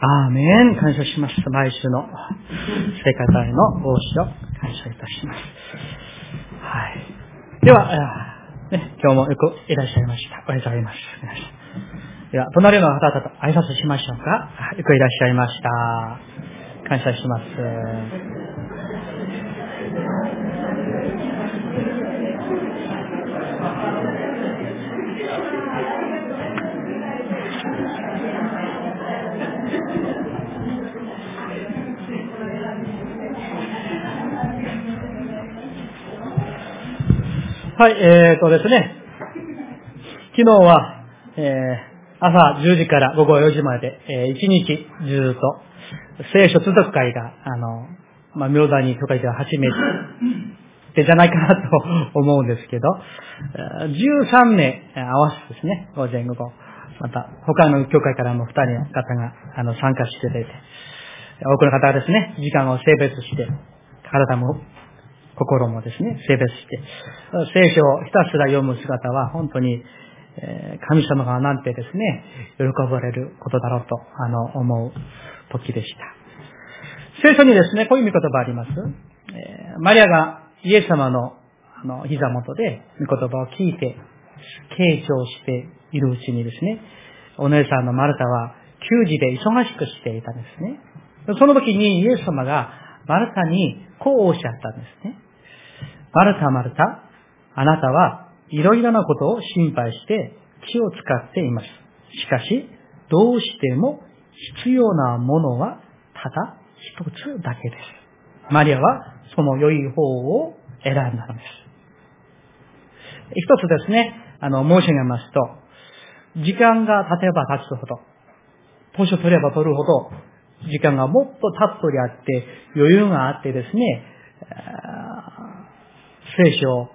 [0.00, 0.42] アーメ
[0.72, 0.76] ン。
[0.76, 1.34] 感謝します。
[1.50, 2.06] 毎週の
[3.04, 4.24] 聖歌隊の帽子を
[4.60, 5.38] 感謝いたします。
[6.60, 7.64] はい。
[7.64, 7.88] では、
[8.70, 10.44] ね、今日もよくいらっしゃいました。
[10.46, 10.98] おはようございます。
[12.32, 14.50] では、隣の方々と挨拶しましょうか。
[14.76, 15.70] よくいらっしゃいました。
[16.88, 18.75] 感謝します。
[37.78, 38.96] はい、えーとですね、
[40.32, 41.04] 昨日は、
[41.36, 44.64] えー、朝10時から午後4時まで、えー、1日
[45.04, 45.60] ずっと、
[46.32, 47.86] 聖書通読会が、あの、
[48.34, 49.68] まあ、明大に教会では初め
[50.94, 52.88] てじゃないかなと思うんですけど、
[53.92, 56.50] 13名合わせてですね、午前午後。
[56.98, 60.50] また、他の教会からも2人の方があの参加していただいて、
[61.44, 63.46] 多くの方がですね、時間を性別して、
[64.10, 64.62] 体も
[65.36, 66.80] 心もですね、性別して、
[67.54, 69.82] 聖書をひたすら読む姿は本当に、
[70.38, 72.24] え神様がなんてですね、
[72.58, 74.92] 喜ばれることだろうと、あの、思う
[75.52, 75.94] 時でし
[77.22, 77.28] た。
[77.28, 78.70] 聖書にですね、こういう見言葉あります。
[79.34, 81.36] えマリアがイエス様の
[81.78, 83.96] あの膝元で御言葉を聞いて、
[84.78, 86.80] 傾聴しているうちにですね、
[87.38, 90.80] お姉さんのマルタは給仕で忙しくしていたんですね。
[91.38, 92.70] その時にイエス様が
[93.06, 95.18] マルタにこうおっしゃったんですね。
[96.16, 97.02] マルタマルタ、
[97.56, 100.38] あなたはいろいろなことを心配して
[100.72, 101.66] 気を使っています。
[102.18, 102.70] しかし、
[103.10, 104.00] どうしても
[104.64, 105.78] 必要なものは
[106.14, 107.76] ただ一つだけで
[108.48, 108.50] す。
[108.50, 111.44] マリアはその良い方を選んだのです。
[113.34, 118.00] 一つですね、あの、申し上げますと、時間が経てば経つほど、
[118.96, 120.10] 年を取れば取るほど、
[120.70, 124.16] 時間がもっとたっぷりあって、余裕があってですね、
[126.36, 126.88] 聖書を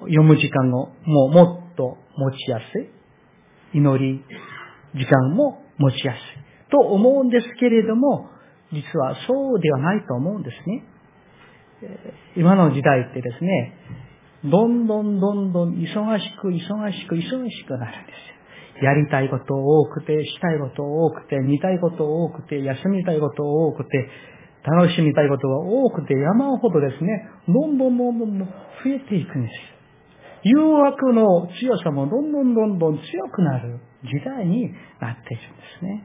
[0.00, 3.78] 読む時間をもうもっと持ちやすい。
[3.78, 4.24] 祈り、
[4.94, 6.20] 時間も持ちやすい。
[6.70, 8.28] と思うんですけれども、
[8.72, 10.84] 実はそうではないと思うんですね。
[12.36, 13.74] 今の時代ってですね、
[14.44, 18.12] どんどんどんどん忙しく忙しく忙しくなるんで
[18.78, 18.86] すよ。
[18.86, 24.08] やりたいこと多くて、したいこと多くて、見たいこと多くて、休みたいこと多くて、
[24.62, 28.46] 楽しみたいことが多くて山ほどですね、どんどんどんどん増
[28.86, 29.54] えていくんです。
[30.42, 36.04] 誘惑の強さもどんどんどんどん強くなる時代になっているんですね。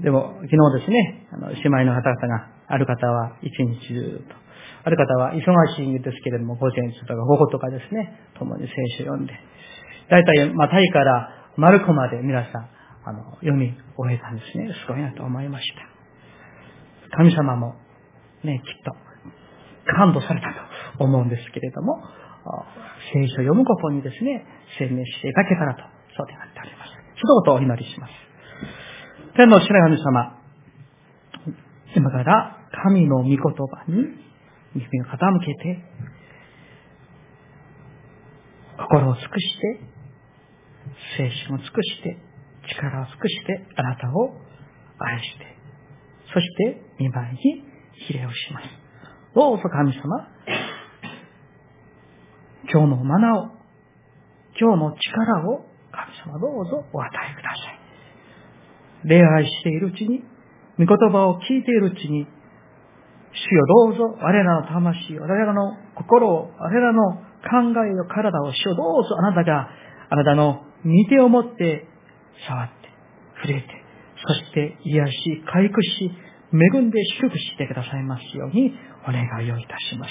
[0.00, 4.34] でも、昨日ですね、あの、姉妹の方々が、ある方は一日中と、
[4.84, 9.34] ある方は忙しいんですけれども、午前中とか午後とかですね、共に聖書を読んで、
[10.08, 12.68] 大体、まあ、タイからマルコまで皆さん、
[13.04, 14.72] あの、読み終えたんですね。
[14.72, 15.91] すごいなと思いました。
[17.16, 17.74] 神様も
[18.44, 18.92] ね、きっと
[19.94, 20.48] 感動された
[20.98, 22.02] と思うんですけれども、
[23.12, 24.44] 聖書を読むことにですね、
[24.78, 25.82] 専念していただけたらと、
[26.16, 26.90] そうでなっております。
[27.14, 28.12] 一言お祈りします。
[29.36, 30.38] 天の白神様、
[31.94, 33.94] 今から神の御言葉に
[34.74, 35.84] 耳を傾けて、
[38.78, 39.80] 心を尽くして、
[41.16, 42.18] 精神を尽くして、
[42.74, 44.34] 力を尽くして、あなたを
[44.98, 45.52] 愛して、
[46.32, 47.64] そして見舞いに
[48.06, 48.66] 比例をします。
[49.34, 50.00] どうぞ神様、
[52.72, 53.50] 今日のマナを、
[54.60, 57.70] 今日の力を神様どうぞお与えくださ
[59.04, 59.08] い。
[59.08, 60.22] 礼拝しているうちに、
[60.78, 62.26] 御言葉を聞いているうちに、
[63.34, 69.68] 主よどうぞ我らの魂、我らの心を、我らの考えを、体を、主よどうぞあなたが、
[70.10, 71.88] あなたの見てを持って
[72.46, 72.74] 触って、
[73.42, 73.66] 触れて、
[74.24, 76.12] そして癒し、回復し、
[76.52, 78.74] 恵んで祝福してくださいますように
[79.08, 80.10] お願いをいたします。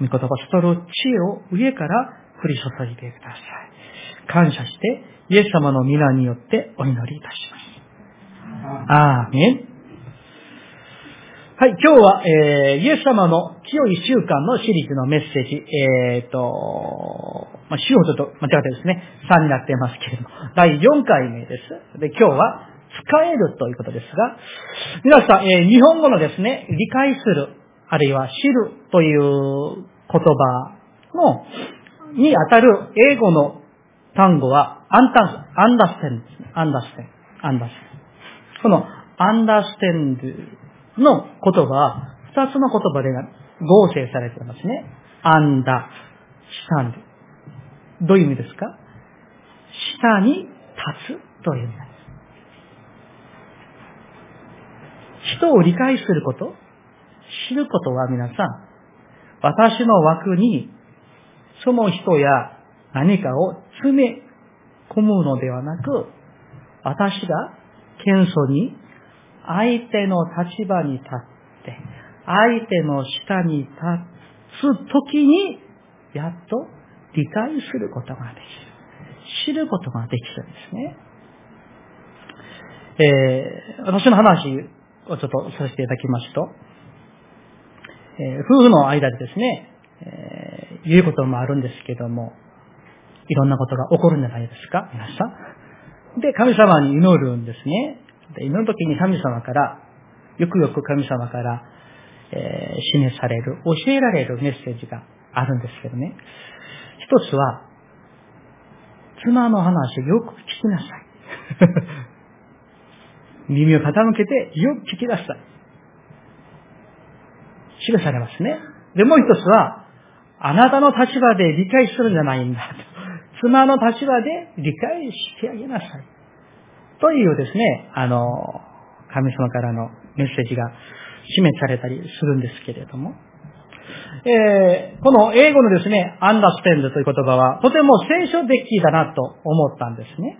[0.00, 2.12] 御言葉悟る知恵を上から
[2.42, 4.26] 降り注いでください。
[4.28, 7.66] 感謝して、イエス様の皆によってお祈りいたします。
[8.88, 9.76] アーメン。
[11.58, 15.64] はい、今日は、えー、イエス様の清い習慣のシリーズのメッセージ、
[16.12, 21.98] えっ、ー、と、まあ、週をちょっと間違ってですね、3になってますけれども、第4回目です。
[21.98, 22.68] で、今日は、
[23.04, 24.36] 使えるということですが、
[25.04, 27.48] 皆さん、えー、日本語のですね、理解する、
[27.88, 30.76] あるいは知るという言葉
[31.14, 31.44] の、
[32.14, 33.60] に当たる英語の
[34.14, 36.22] 単語は、アンタアンダステン
[36.54, 37.08] アンダステン
[37.42, 38.86] アンダステンこの
[39.18, 40.16] アンダステン
[40.96, 43.10] ドの言葉は、二つの言葉で
[43.60, 44.84] 合成されていますね。
[45.22, 45.92] アンダー
[46.50, 46.92] スタン
[48.00, 48.06] ド。
[48.06, 48.78] どういう意味ですか？
[50.00, 50.48] 下に立
[51.18, 51.95] つという意味です。
[55.38, 56.54] 人を理解すること、
[57.48, 58.36] 知ることは皆さん、
[59.42, 60.70] 私の枠に
[61.64, 62.28] その人や
[62.94, 64.22] 何かを詰め
[64.90, 66.06] 込むのではなく、
[66.84, 67.52] 私が
[68.04, 68.76] 謙遜に
[69.46, 71.76] 相手の立場に立って、
[72.26, 73.70] 相手の下に立
[74.60, 75.58] つときに、
[76.14, 76.66] やっと
[77.14, 78.76] 理解することができる。
[79.46, 80.96] 知ることができるんですね。
[82.98, 84.48] えー、私の話
[85.08, 86.48] をちょっとさせていただきますと、
[88.18, 89.70] え、夫婦の間でですね、
[90.00, 92.32] えー、言うこともあるんですけども、
[93.28, 95.24] いろんなことが起こるんじゃないですか、皆さ
[96.16, 96.20] ん。
[96.20, 98.00] で、神様に祈るんですね。
[98.34, 99.80] で祈るときに神様から、
[100.38, 101.62] よくよく神様から、
[102.32, 105.02] えー、示される、教えられるメッセージが
[105.32, 106.16] あるんですけどね。
[106.98, 107.62] 一つは、
[109.22, 112.05] 妻の話をよく聞きなさい。
[113.48, 115.26] 耳を傾けてよく聞きなさい。
[117.86, 118.58] 記されますね。
[118.94, 119.86] で、もう一つは、
[120.38, 122.60] あなたの立場で理解するんじゃないんだ。
[123.40, 125.90] 妻の立場で理解してあげなさい。
[127.00, 128.26] というですね、あの、
[129.12, 130.72] 神様からのメッセージが
[131.34, 133.14] 示されたりするんですけれども、
[134.24, 140.38] えー、この英語のですね、understand という言葉は、とても聖書的だなと思ったんですね。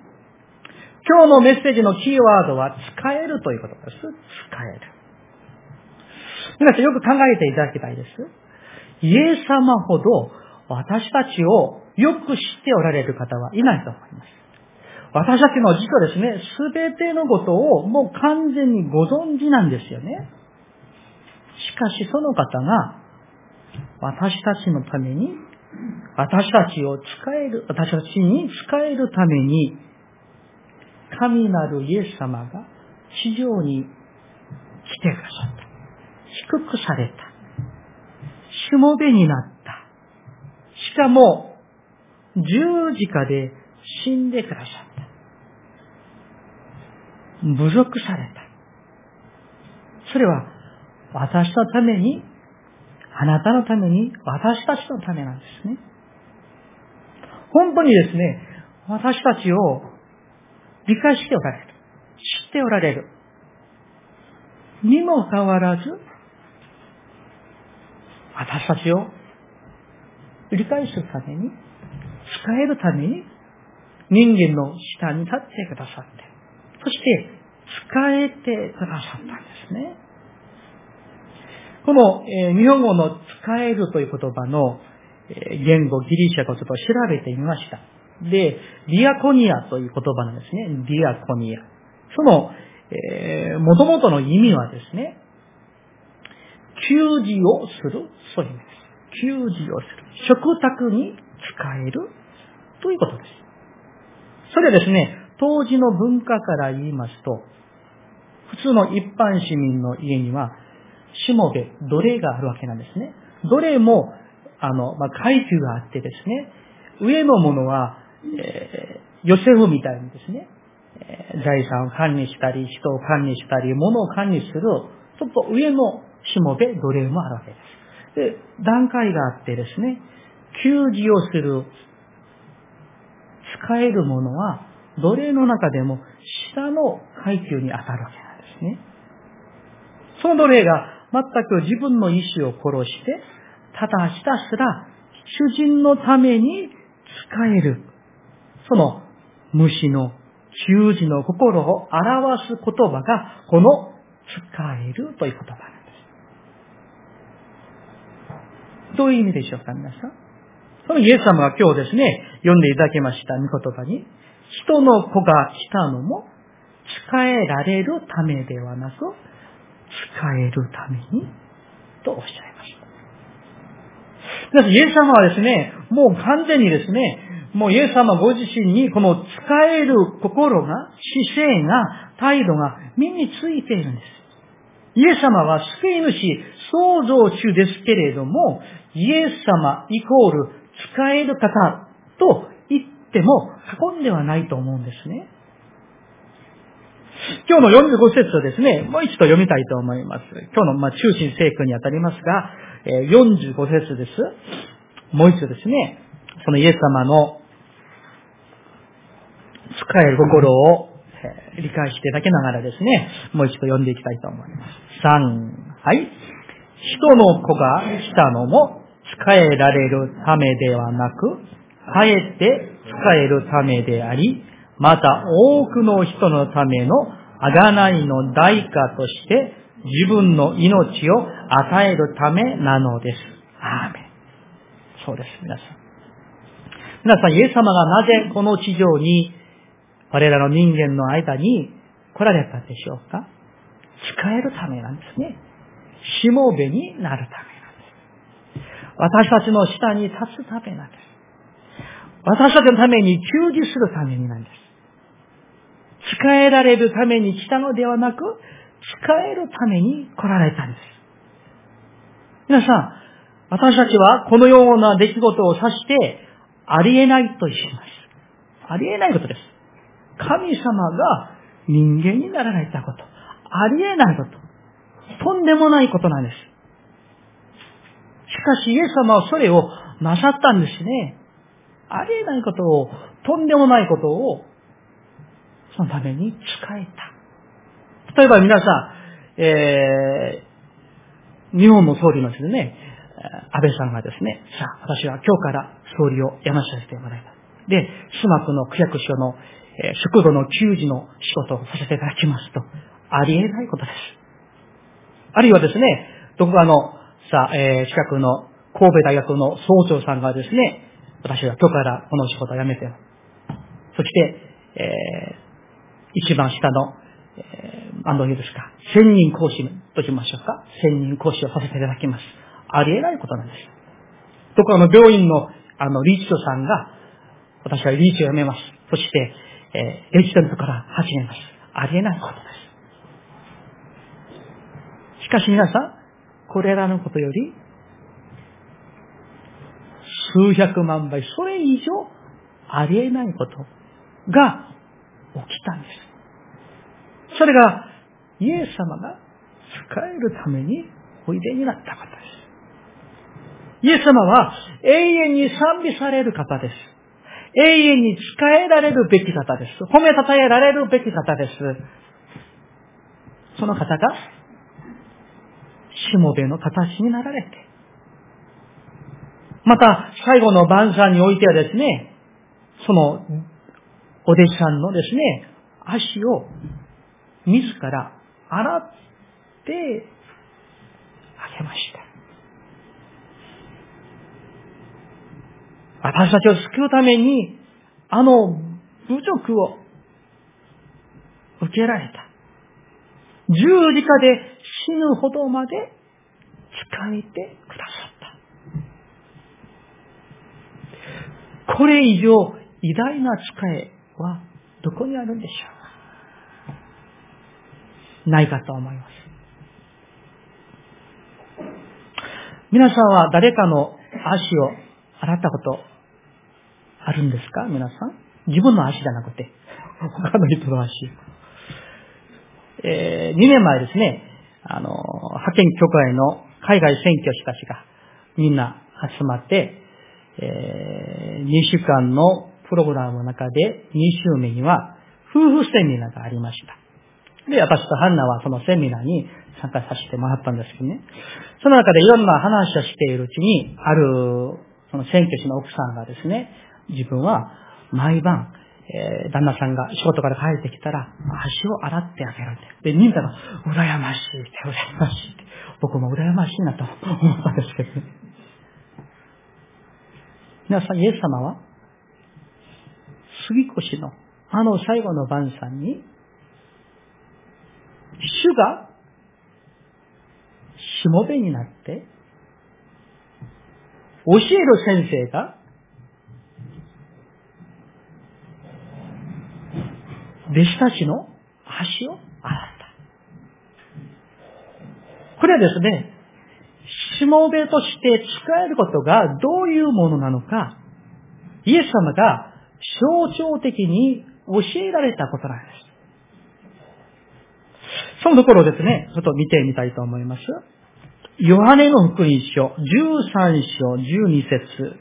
[1.08, 3.98] 今日のメッセージのキーワードは、使えるということです。
[4.00, 4.80] 使える。
[6.58, 8.08] 皆さんよく考えていただきたいです。
[9.06, 10.32] イエス様ほど
[10.68, 14.36] 私たちをよく知っておられる方はいないと思います。
[15.12, 20.28] 私たちの実はですね、すべてのことをもう完全にご存知なんですよね。
[21.56, 23.00] しかしその方が
[24.00, 25.30] 私たちのために、
[26.16, 27.04] 私たちを使
[27.34, 29.85] える、私たちに使えるために、
[31.18, 32.66] 神なるイエス様が
[33.22, 33.86] 地上に来
[35.02, 35.66] てくださった。
[36.58, 37.14] 低くされた。
[38.70, 39.86] しもべになった。
[40.92, 41.56] しかも、
[42.36, 42.42] 十
[42.98, 43.52] 字架で
[44.04, 44.66] 死んでくださっ
[47.42, 47.46] た。
[47.46, 50.12] 侮辱された。
[50.12, 50.46] それは、
[51.12, 52.22] 私のために、
[53.18, 55.78] あなたのために、私たちのためなんですね。
[57.52, 58.40] 本当にですね、
[58.88, 59.95] 私たちを
[60.88, 61.66] 理解しておられる。
[62.46, 63.08] 知っておられる。
[64.82, 65.82] にもかかわらず、
[68.34, 69.06] 私たちを
[70.52, 71.50] 理解するために、
[72.44, 73.24] 使えるために、
[74.10, 76.24] 人間の下に立ってくださって、
[76.84, 77.30] そして
[77.90, 79.34] 使えてくださったんで
[79.68, 79.96] すね。
[81.84, 84.80] この、えー、日本語の使えるという言葉の、
[85.30, 86.74] えー、言語、ギリシャ語ちょっと調
[87.08, 87.78] べてみました。
[88.22, 88.58] で、
[88.88, 90.68] ディアコニアという言葉なんですね。
[90.88, 91.60] ディアコニア。
[92.16, 92.50] その、
[92.90, 95.18] えー、元々の意味はですね、
[96.88, 99.20] 給仕をする、そういう意味です。
[99.22, 100.06] 給仕をする。
[100.28, 102.10] 食卓に使える
[102.82, 103.30] ということです。
[104.54, 107.42] それはですね、当時の文化から言いますと、
[108.50, 110.52] 普通の一般市民の家には、
[111.26, 113.14] しもべ、奴隷があるわけなんですね。
[113.50, 114.12] 奴隷も、
[114.60, 116.52] あの、まあ、階級があってですね、
[117.00, 117.98] 上のものは、
[118.38, 120.48] えー、ヨセフみたいにですね、
[121.00, 124.62] え、財産を管理したり、人を管理したり、物を管理する、
[125.18, 127.76] ちょっと上のしもべ、奴隷もあるわけです。
[128.16, 130.00] で、段階があってですね、
[130.62, 131.64] 給仕をする、
[133.58, 134.66] 使えるものは、
[134.98, 136.00] 奴隷の中でも
[136.54, 138.78] 下の階級に当たるわけなんですね。
[140.22, 143.22] その奴隷が全く自分の意志を殺して、
[143.78, 144.88] ただひたすら
[145.54, 146.70] 主人のために
[147.28, 147.82] 使える。
[148.68, 149.02] その
[149.52, 150.12] 虫の
[150.66, 153.92] 給仕の心を表す言葉が、この
[154.26, 155.92] 使えるという言葉なんで
[158.92, 158.96] す。
[158.96, 160.12] どういう意味でしょうか、皆さん？
[160.86, 164.06] そのイエス様が今日ですね、読んでいただきました御言葉に、
[164.64, 166.28] 人の子が来たのも、
[167.08, 171.26] 使えられるためではなく、使えるために、
[172.04, 174.68] とおっしゃいました。
[174.68, 177.18] イエス様はですね、もう完全にですね、
[177.56, 180.74] もうイエス様ご自身にこの使える心が、
[181.34, 185.00] 姿勢が、態度が身についているんです。
[185.00, 188.60] イエス様は救い主、創造主ですけれども、
[188.94, 190.50] イエス様イコール
[190.94, 191.48] 使える方
[192.18, 195.28] と言っても過言ではないと思うんですね。
[197.48, 200.24] 今日の45節をですね、もう一度読みたいと思います。
[200.30, 202.50] 今日のま中心聖句にあたりますが、
[202.84, 204.10] 45節です。
[205.12, 206.02] もう一度ですね、
[206.44, 207.35] そのイエス様の
[209.80, 210.90] 使える心を、
[211.56, 214.72] 理解していただけながらですね、もう一度読んでいきたいと思います。
[215.02, 215.10] 3、
[215.82, 216.08] はい。
[216.98, 218.82] 人の子が来たのも、
[219.14, 221.38] 使えられるためではなく、
[221.92, 224.44] かえて使えるためであり、
[224.78, 226.94] また多くの人のための
[227.40, 229.54] 贖いの代価として
[229.84, 233.18] 自分の命を与えるためなのです。
[233.60, 234.06] アーメン。
[235.04, 235.66] そうです、皆さん。
[237.04, 239.32] 皆さん、イエス様がなぜこの地上に
[240.16, 241.68] 我らの人間の間に
[242.14, 243.28] 来られたでしょうか？
[244.16, 245.36] 使えるためなんですね。
[246.22, 248.66] しもべになるためなんです。
[248.96, 251.00] 私たちの下に立つためなんです。
[252.24, 256.16] 私たちのために給仕するためになんです。
[256.16, 258.18] 使えられるために来たのではなく、
[259.02, 260.80] 使えるために来られたんです。
[262.48, 262.92] 皆さん、
[263.50, 266.20] 私たちはこのような出来事を指して、
[266.64, 268.72] ありえないと言います。
[268.72, 269.55] ありえないことです。
[270.18, 271.30] 神様が
[271.68, 273.04] 人間になられたこと。
[273.50, 274.30] ありえないこと。
[275.24, 276.34] とんでもないことなんです。
[278.30, 279.70] しかし、イエス様はそれを
[280.00, 281.16] なさったんですね。
[281.88, 282.90] ありえないことを、
[283.24, 284.44] とんでもないことを
[285.76, 286.38] そのために使
[286.78, 286.86] え
[288.14, 288.16] た。
[288.16, 288.92] 例えば皆さ
[289.36, 292.74] ん、えー、日本の総理のですね、
[293.52, 297.68] 安倍さんがですね、さあ、私は今日から総理を辞まさせてもらいます。
[297.68, 297.88] で、
[298.22, 299.34] スマクの区役所の、
[299.82, 302.60] え、食堂の給仕の仕事をさせていただきますと、
[303.10, 303.94] ありえないことです。
[305.32, 306.94] あるいはですね、どこかの、
[307.30, 310.82] さ、えー、近くの神戸大学の総長さんがですね、
[311.22, 312.88] 私は今日からこの仕事を辞めて、
[313.96, 314.36] そして、
[314.76, 315.46] えー、
[316.14, 316.94] 一番下の、
[317.36, 320.64] えー、何度言うですか、千人講師としましょうか。
[320.82, 322.22] 千人講師をさせていただきます。
[322.68, 323.58] ありえないことなんです。
[324.56, 326.90] とかの病院の、あの、理事長さんが、
[327.64, 328.60] 私は理事長を辞めます。
[328.90, 329.34] そして、
[329.76, 331.38] えー、レジデントから始めます。
[331.74, 332.40] ありえないことで
[335.20, 335.24] す。
[335.24, 335.94] しかし皆さん、
[336.48, 337.52] これらのことより、
[340.32, 341.84] 数百万倍、それ以上
[342.68, 343.58] ありえないこと
[344.30, 344.70] が
[345.34, 345.88] 起きたんで
[347.34, 347.38] す。
[347.38, 347.84] それが、
[348.40, 349.18] イエス様が
[349.90, 350.88] 使えるために
[351.26, 352.12] おいでになった方で
[353.82, 353.86] す。
[353.86, 356.95] イエス様は永遠に賛美される方です。
[357.56, 359.84] 永遠に使えられるべき方です。
[359.90, 361.52] 褒めたたえられるべき方です。
[363.58, 364.14] その方が、
[366.10, 367.48] しもべの形になられて、
[369.64, 372.12] また、最後の晩餐においてはですね、
[372.86, 373.26] その
[374.26, 375.48] お弟子さんのですね、
[375.84, 376.46] 足を
[377.46, 378.12] 自ら
[378.50, 378.92] 洗っ
[379.64, 380.08] て
[381.38, 382.05] あげました。
[386.02, 387.58] 私たちを救うために、
[388.08, 388.48] あの
[389.08, 389.76] 侮辱を
[391.60, 392.26] 受けられた。
[393.48, 394.40] 十字架で
[394.86, 398.08] 死ぬほどまで使えてくださ
[401.66, 401.76] った。
[401.76, 404.40] これ以上偉大な使えは
[404.82, 405.54] どこにあるんでしょ
[408.26, 409.06] うないかと思います。
[412.72, 414.85] 皆さんは誰かの足を
[415.20, 415.80] 洗ったこと
[417.04, 417.64] あるんですか？
[417.68, 418.50] 皆さん？
[418.50, 419.50] 自分の足じゃなくて、
[420.00, 420.90] 他の人の足。
[422.84, 424.22] えー、2年前ですね、
[424.62, 427.84] あの、派遣協会の海外選挙師たちが
[428.36, 428.82] みんな
[429.18, 429.82] 集まって、
[430.38, 433.98] えー、2週間のプログラムの中で2
[434.34, 434.96] 週目には
[435.34, 436.76] 夫婦セミナーがありました。
[437.50, 439.26] で、私とハンナはそのセミナーに
[439.62, 441.00] 参加させてもらったんですけどね。
[441.62, 444.58] その中でいろんな話をしているうちに、ある、
[444.96, 446.50] その選挙師の奥さんがですね、
[446.88, 447.52] 自分は
[447.92, 448.52] 毎晩、
[448.88, 451.12] えー、旦那さんが仕事から帰ってきたら、
[451.44, 452.92] 足を洗ってあげるって。
[452.92, 453.34] で、みんなが、
[453.66, 455.44] 羨ましいって、羨ましいって。
[455.82, 458.02] 僕も羨ましいなと思ったんですけどね。
[460.70, 461.56] 皆さん、イエス様は
[463.48, 464.12] 杉越の
[464.50, 466.02] あの最後の晩餐に、
[468.18, 468.88] 主が
[471.02, 472.06] しもべになって、
[474.26, 475.56] 教える先生が、
[480.50, 481.28] 弟子たちの
[481.64, 482.20] 足を洗っ
[482.78, 482.86] た。
[485.40, 486.12] これはですね、
[487.18, 490.78] しもべとして使えることがどういうものなのか、
[491.64, 492.52] イエス様が
[493.00, 495.86] 象徴的に教えられたことなんです。
[498.22, 500.42] そのところですね、ちょっと見てみたいと思います。
[501.38, 502.72] ヨハネの福音書、13
[503.78, 504.96] 章12節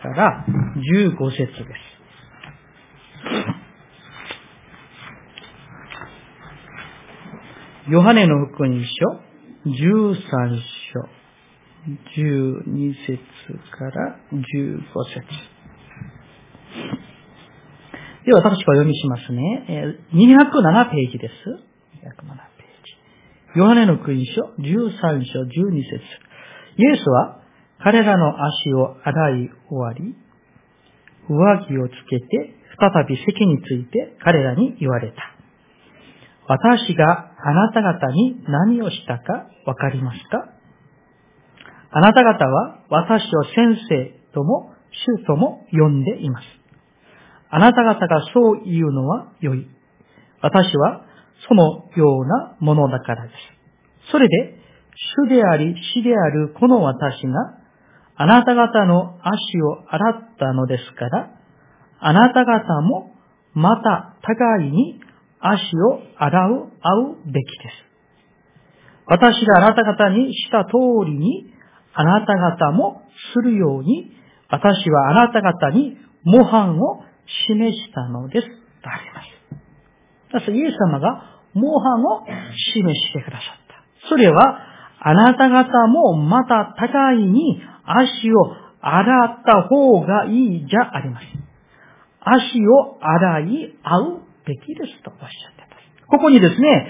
[0.00, 1.50] から15節です。
[7.90, 8.86] ヨハネの福音書、
[9.66, 10.14] 13
[10.92, 11.08] 章、
[12.22, 13.18] 12節
[13.76, 14.78] から15
[15.12, 15.26] 節。
[18.24, 19.98] では、私がお読みしますね。
[20.12, 21.34] 207ページです。
[22.22, 22.53] 207。
[23.54, 26.00] ヨハネの福音書、13章、12節。
[26.76, 27.40] イエスは、
[27.78, 30.16] 彼らの足を洗い終わり、
[31.28, 35.16] 上着をつけて、再び席について彼らに言われた。
[36.46, 40.50] 私があなた方に何をしたかわかりますか？
[41.90, 46.46] あなた方は私を先生とも主とも呼んでいます。
[47.50, 49.68] あなた方がそう言うのは良い。
[50.42, 51.06] 私は
[51.48, 54.10] そのようなものだからです。
[54.10, 54.58] それで、
[55.26, 57.58] 主であり死であるこの私が
[58.16, 61.30] あなた方の足を洗ったのですから、
[61.98, 63.12] あなた方も
[63.54, 65.00] また互いに
[65.40, 67.84] 足を洗う、合うべきです。
[69.06, 70.70] 私があなた方にした通
[71.06, 71.52] りに、
[71.92, 73.02] あなた方も
[73.34, 74.12] するように、
[74.48, 77.02] 私はあなた方に模範を
[77.48, 78.46] 示したのです。
[78.46, 80.50] とあります。
[80.50, 82.24] イエス様が模範を
[82.74, 84.08] 示してくださった。
[84.08, 84.58] それは、
[85.00, 91.44] あなた方もまた互いに足を洗った方がいいじゃありません。
[92.20, 96.06] 足を洗い合うべきですとおっしゃっています。
[96.08, 96.88] ここにですね、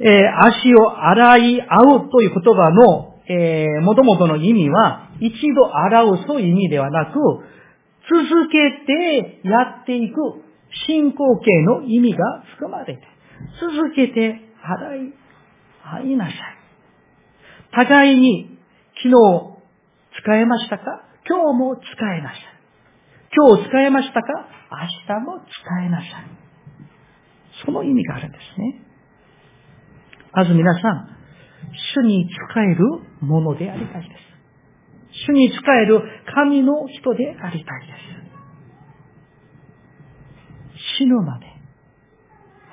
[0.00, 7.12] えー、足を洗い合うという言葉の、えー、元々の意味は、一度洗うという意味ではなく、
[8.08, 10.16] 続けてやっていく
[10.86, 13.02] 進行形の意味が含まれて、
[13.60, 15.14] 続けて洗い
[15.84, 16.34] 合いなさい。
[17.72, 18.58] 互いに
[18.96, 19.14] 昨日
[20.22, 20.84] 使えましたか？
[21.28, 21.82] 今日も使
[22.14, 22.40] えなさい。
[23.36, 24.48] 今日使えましたか？
[24.70, 26.08] 明日も使えなさい。
[27.64, 28.82] その意味があるんですね。
[30.32, 31.16] まず皆さん、
[31.96, 32.84] 主に使える
[33.20, 34.18] ものでありたいです。
[35.26, 36.02] 主に使える
[36.34, 37.92] 神の人でありたいで
[40.74, 40.98] す。
[40.98, 41.46] 死ぬまで、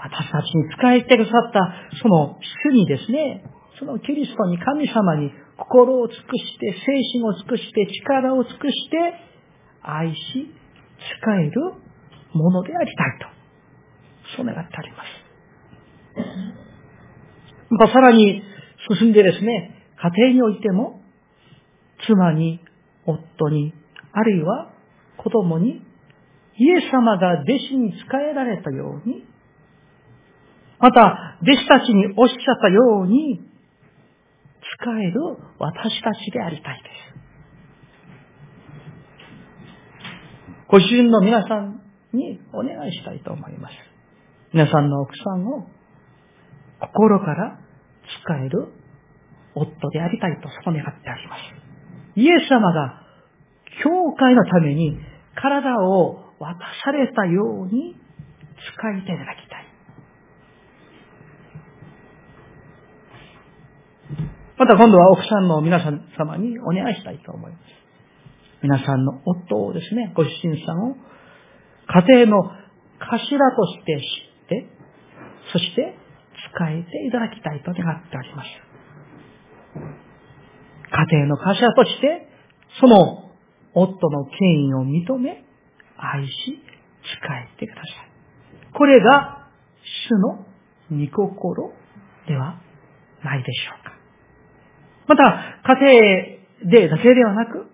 [0.01, 2.37] 私たちに使えてくださったその
[2.69, 3.43] 主にですね、
[3.79, 8.97] そのキリストに神様に心を尽くして、精神を尽くして、力を尽くして、
[9.81, 10.53] 愛し、
[11.21, 11.61] 使える
[12.33, 14.37] ものでありたいと。
[14.37, 15.25] そう願ってあります。
[17.69, 18.43] またさらに
[18.99, 21.01] 進んでですね、家庭においても、
[22.07, 22.59] 妻に、
[23.05, 23.73] 夫に、
[24.11, 24.71] あるいは
[25.17, 25.81] 子供に、
[26.57, 27.97] イエス様が弟子に仕
[28.31, 29.25] えられたように、
[30.79, 33.41] また、弟子たちにおっしゃったように、
[34.81, 35.21] 使える
[35.59, 36.95] 私たちでありたいです。
[40.67, 43.75] ご主人の皆さんにお願いしたいと思います。
[44.51, 45.67] 皆さんの奥さんを
[46.79, 47.59] 心から
[48.23, 48.67] 使える
[49.53, 51.41] 夫でありたいとそう願ってあります。
[52.15, 53.01] イエス様が
[53.83, 54.97] 教会のために
[55.35, 57.95] 体を渡されたように
[58.73, 59.65] 使いていただきたい。
[64.57, 65.79] また今度は奥さんの皆
[66.17, 67.63] 様にお願いしたいと思います。
[68.61, 70.95] 皆さんの夫をですね、ご主人さんを
[71.87, 72.51] 家庭の
[72.99, 74.67] 頭として知って、
[75.51, 75.95] そして
[76.55, 78.47] 使えていただきたいと願っております。
[80.89, 82.27] 家庭の頭として、
[82.79, 83.31] その
[83.73, 85.43] 夫の権威を認め、
[85.97, 86.31] 愛し、
[87.03, 88.73] 使えてください。
[88.73, 89.47] これが
[90.09, 90.45] 主の
[91.05, 91.73] 御心
[92.27, 92.59] では
[93.23, 93.94] ないでしょうか。
[95.07, 97.67] また、家庭でだけではなく、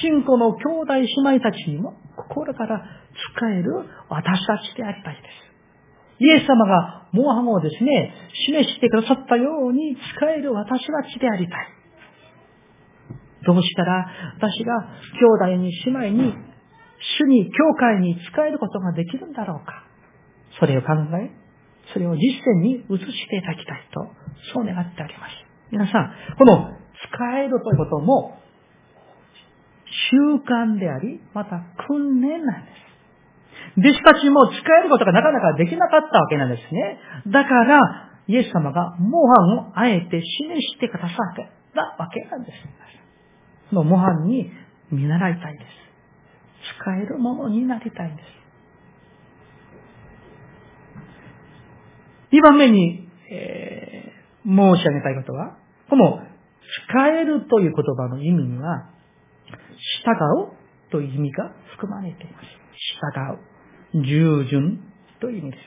[0.00, 2.82] 信仰の兄弟姉妹たちにも心から
[3.36, 3.72] 使える
[4.08, 5.52] 私たちでありたいです。
[6.24, 8.14] イエス様がモアハをですね、
[8.46, 11.68] 示してくださったように使える私たちでありたい。
[13.44, 14.72] どうしたら私が
[15.18, 16.34] 兄弟に姉妹に、
[17.18, 19.84] 主に、教会に使えることができるんだろうか。
[20.60, 21.32] それを考え、
[21.92, 24.00] それを実践に移していただきたいと、
[24.54, 25.51] そう願っております。
[25.72, 26.76] 皆さん、この
[27.08, 28.38] 使えるということも、
[30.10, 33.80] 習慣であり、また訓練なんです。
[33.80, 36.98] 弟子たちも使えることがなかなかできなかったわけなんですね。
[37.28, 41.16] だから、イエス様が模範をあえて示してくださっ
[41.74, 42.58] たわけなんです。
[43.70, 44.50] その模範に
[44.90, 45.66] 見習いたいです。
[46.78, 48.26] 使えるものになりたいんです。
[52.30, 55.61] 二番目に、えー、申し上げたいことは、
[55.92, 56.20] この
[56.88, 58.88] 使えるという言葉の意味には、
[60.02, 60.10] 従
[60.48, 62.46] うという意味が含まれています。
[63.92, 64.02] 従う。
[64.02, 64.80] 従順
[65.20, 65.60] という意味です。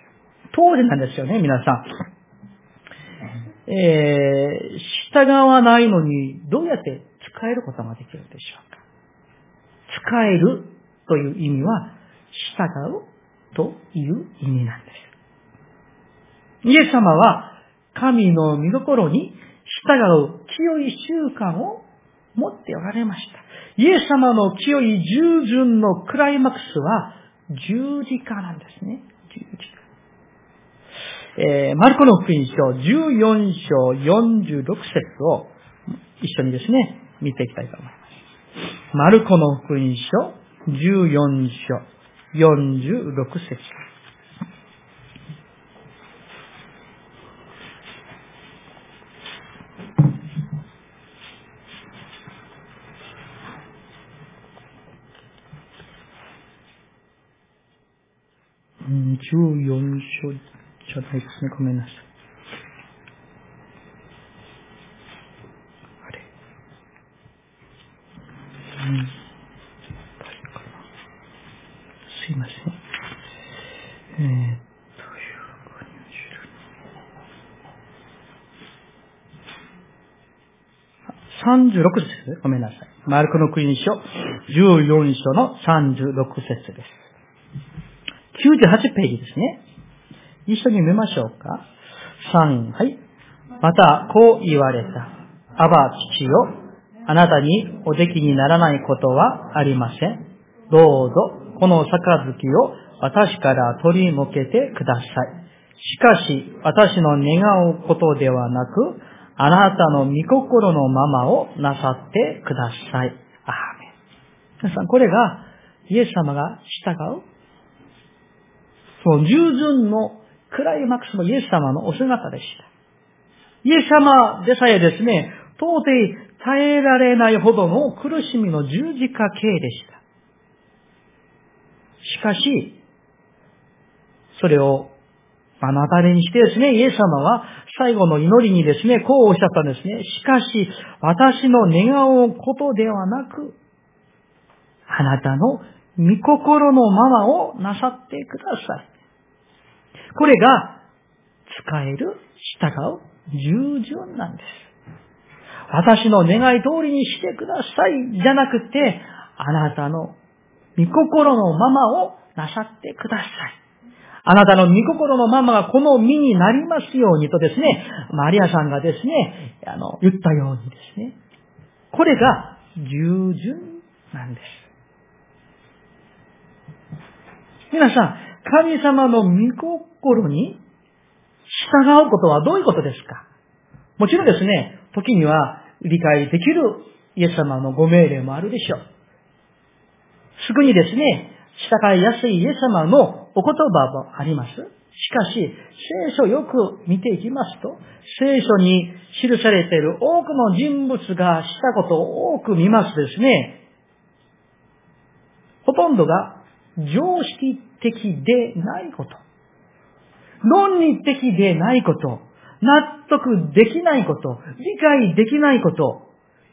[0.56, 1.86] 当然なんですよね、皆さん。
[3.72, 4.80] えー、
[5.14, 7.06] 従わないのにどうやって
[7.38, 8.78] 使えることができるでしょうか
[10.08, 10.64] 使える
[11.08, 11.92] という意味は、
[12.58, 12.64] 従
[12.98, 13.04] う
[13.56, 14.92] という意味なんで
[16.64, 16.68] す。
[16.68, 17.62] イエス様は
[17.94, 19.45] 神の見心に
[19.84, 19.94] 従
[20.26, 21.84] う清い習慣を
[22.36, 23.82] 持っておられました。
[23.82, 27.14] イエス様の清い従順のクライマックスは
[27.50, 29.04] 十字架なんですね。
[29.34, 29.76] 十字架。
[31.38, 35.48] えー、マルコの福音書14章46節を
[36.22, 38.98] 一緒にですね、見ていきたいと思います。
[38.98, 40.34] マルコの福音書
[40.72, 41.96] 14章
[42.36, 43.58] 46節
[59.32, 61.50] 14章じゃないですね。
[61.58, 61.94] ごめんなさい。
[66.08, 66.20] あれ？
[72.26, 72.56] すいません。
[74.18, 74.60] えー、っ
[74.98, 75.04] と、
[81.46, 82.42] 36節です。
[82.42, 82.78] ごめんなさい。
[83.08, 83.92] マルコの福音書
[84.50, 87.06] 14章の36節です。
[88.46, 89.62] 98ページですね。
[90.48, 91.66] 一緒に見ましょうか。
[92.34, 93.00] 3、はい。
[93.62, 95.16] また、こう言われた。
[95.58, 96.32] アバ父よ、
[97.08, 100.26] あなたにおできにならないことはありません。
[100.72, 101.16] どうぞ、
[101.60, 105.06] この杯を私から取り除けてください。
[105.78, 109.02] しかし、私の願うことではなく、
[109.38, 113.10] あなたの御心のままをなさってください。
[113.10, 113.16] アーメン。
[114.64, 115.46] 皆さん、これが、
[115.90, 117.35] イエス様が従う
[119.06, 122.66] その従順のクライマックスのイエス様のお姿でした。
[123.64, 125.86] イエス様でさえですね、到底
[126.44, 130.02] 耐えられないほどの苦しみの十字架形でした。
[132.04, 132.82] しかし、
[134.42, 134.90] それを
[135.62, 137.46] 目の当たりにしてですね、イエス様は
[137.78, 140.04] 最後の祈りにですね、こうおっしゃったんですね。
[140.04, 140.70] しかし、
[141.02, 143.54] 私の願うことではなく、
[144.88, 145.62] あなたの
[145.98, 148.95] 御心のままをなさってください。
[150.18, 150.82] これが
[151.68, 152.18] 使える、
[152.60, 153.00] 従う、
[153.32, 154.46] 従順なんです。
[155.72, 159.02] 私の願い通りにしてください、じゃなくて、
[159.38, 160.16] あなたの
[160.78, 163.28] 御心のままをなさってください。
[164.28, 171.16] あなたの御心のままがこの身になりますようにとですね、マリアさんがですね、あの、言ったようにですね、
[171.92, 173.82] これが従順
[174.14, 174.66] なんです。
[177.72, 178.18] 皆さん、
[178.50, 180.60] 神様の御心に
[181.74, 183.28] 従うことはどういうことですか？
[183.98, 186.62] もちろんですね、時には理解できる
[187.16, 188.82] イエス様のご命令もあるでしょう。
[190.48, 191.32] すぐにですね、
[191.70, 194.50] 従いやすいイエス様のお言葉もあります。
[194.52, 195.34] しかし、
[196.10, 197.78] 聖書よく見ていきますと、
[198.20, 203.62] 聖書に記されている多くの人物がしたことを多く見ますですね、
[205.66, 206.35] ほとんどが
[206.78, 209.12] 常識的でないこと。
[210.44, 212.20] 論理的でないこと。
[212.62, 214.40] 納得できないこと。
[214.58, 216.10] 理解できないこと。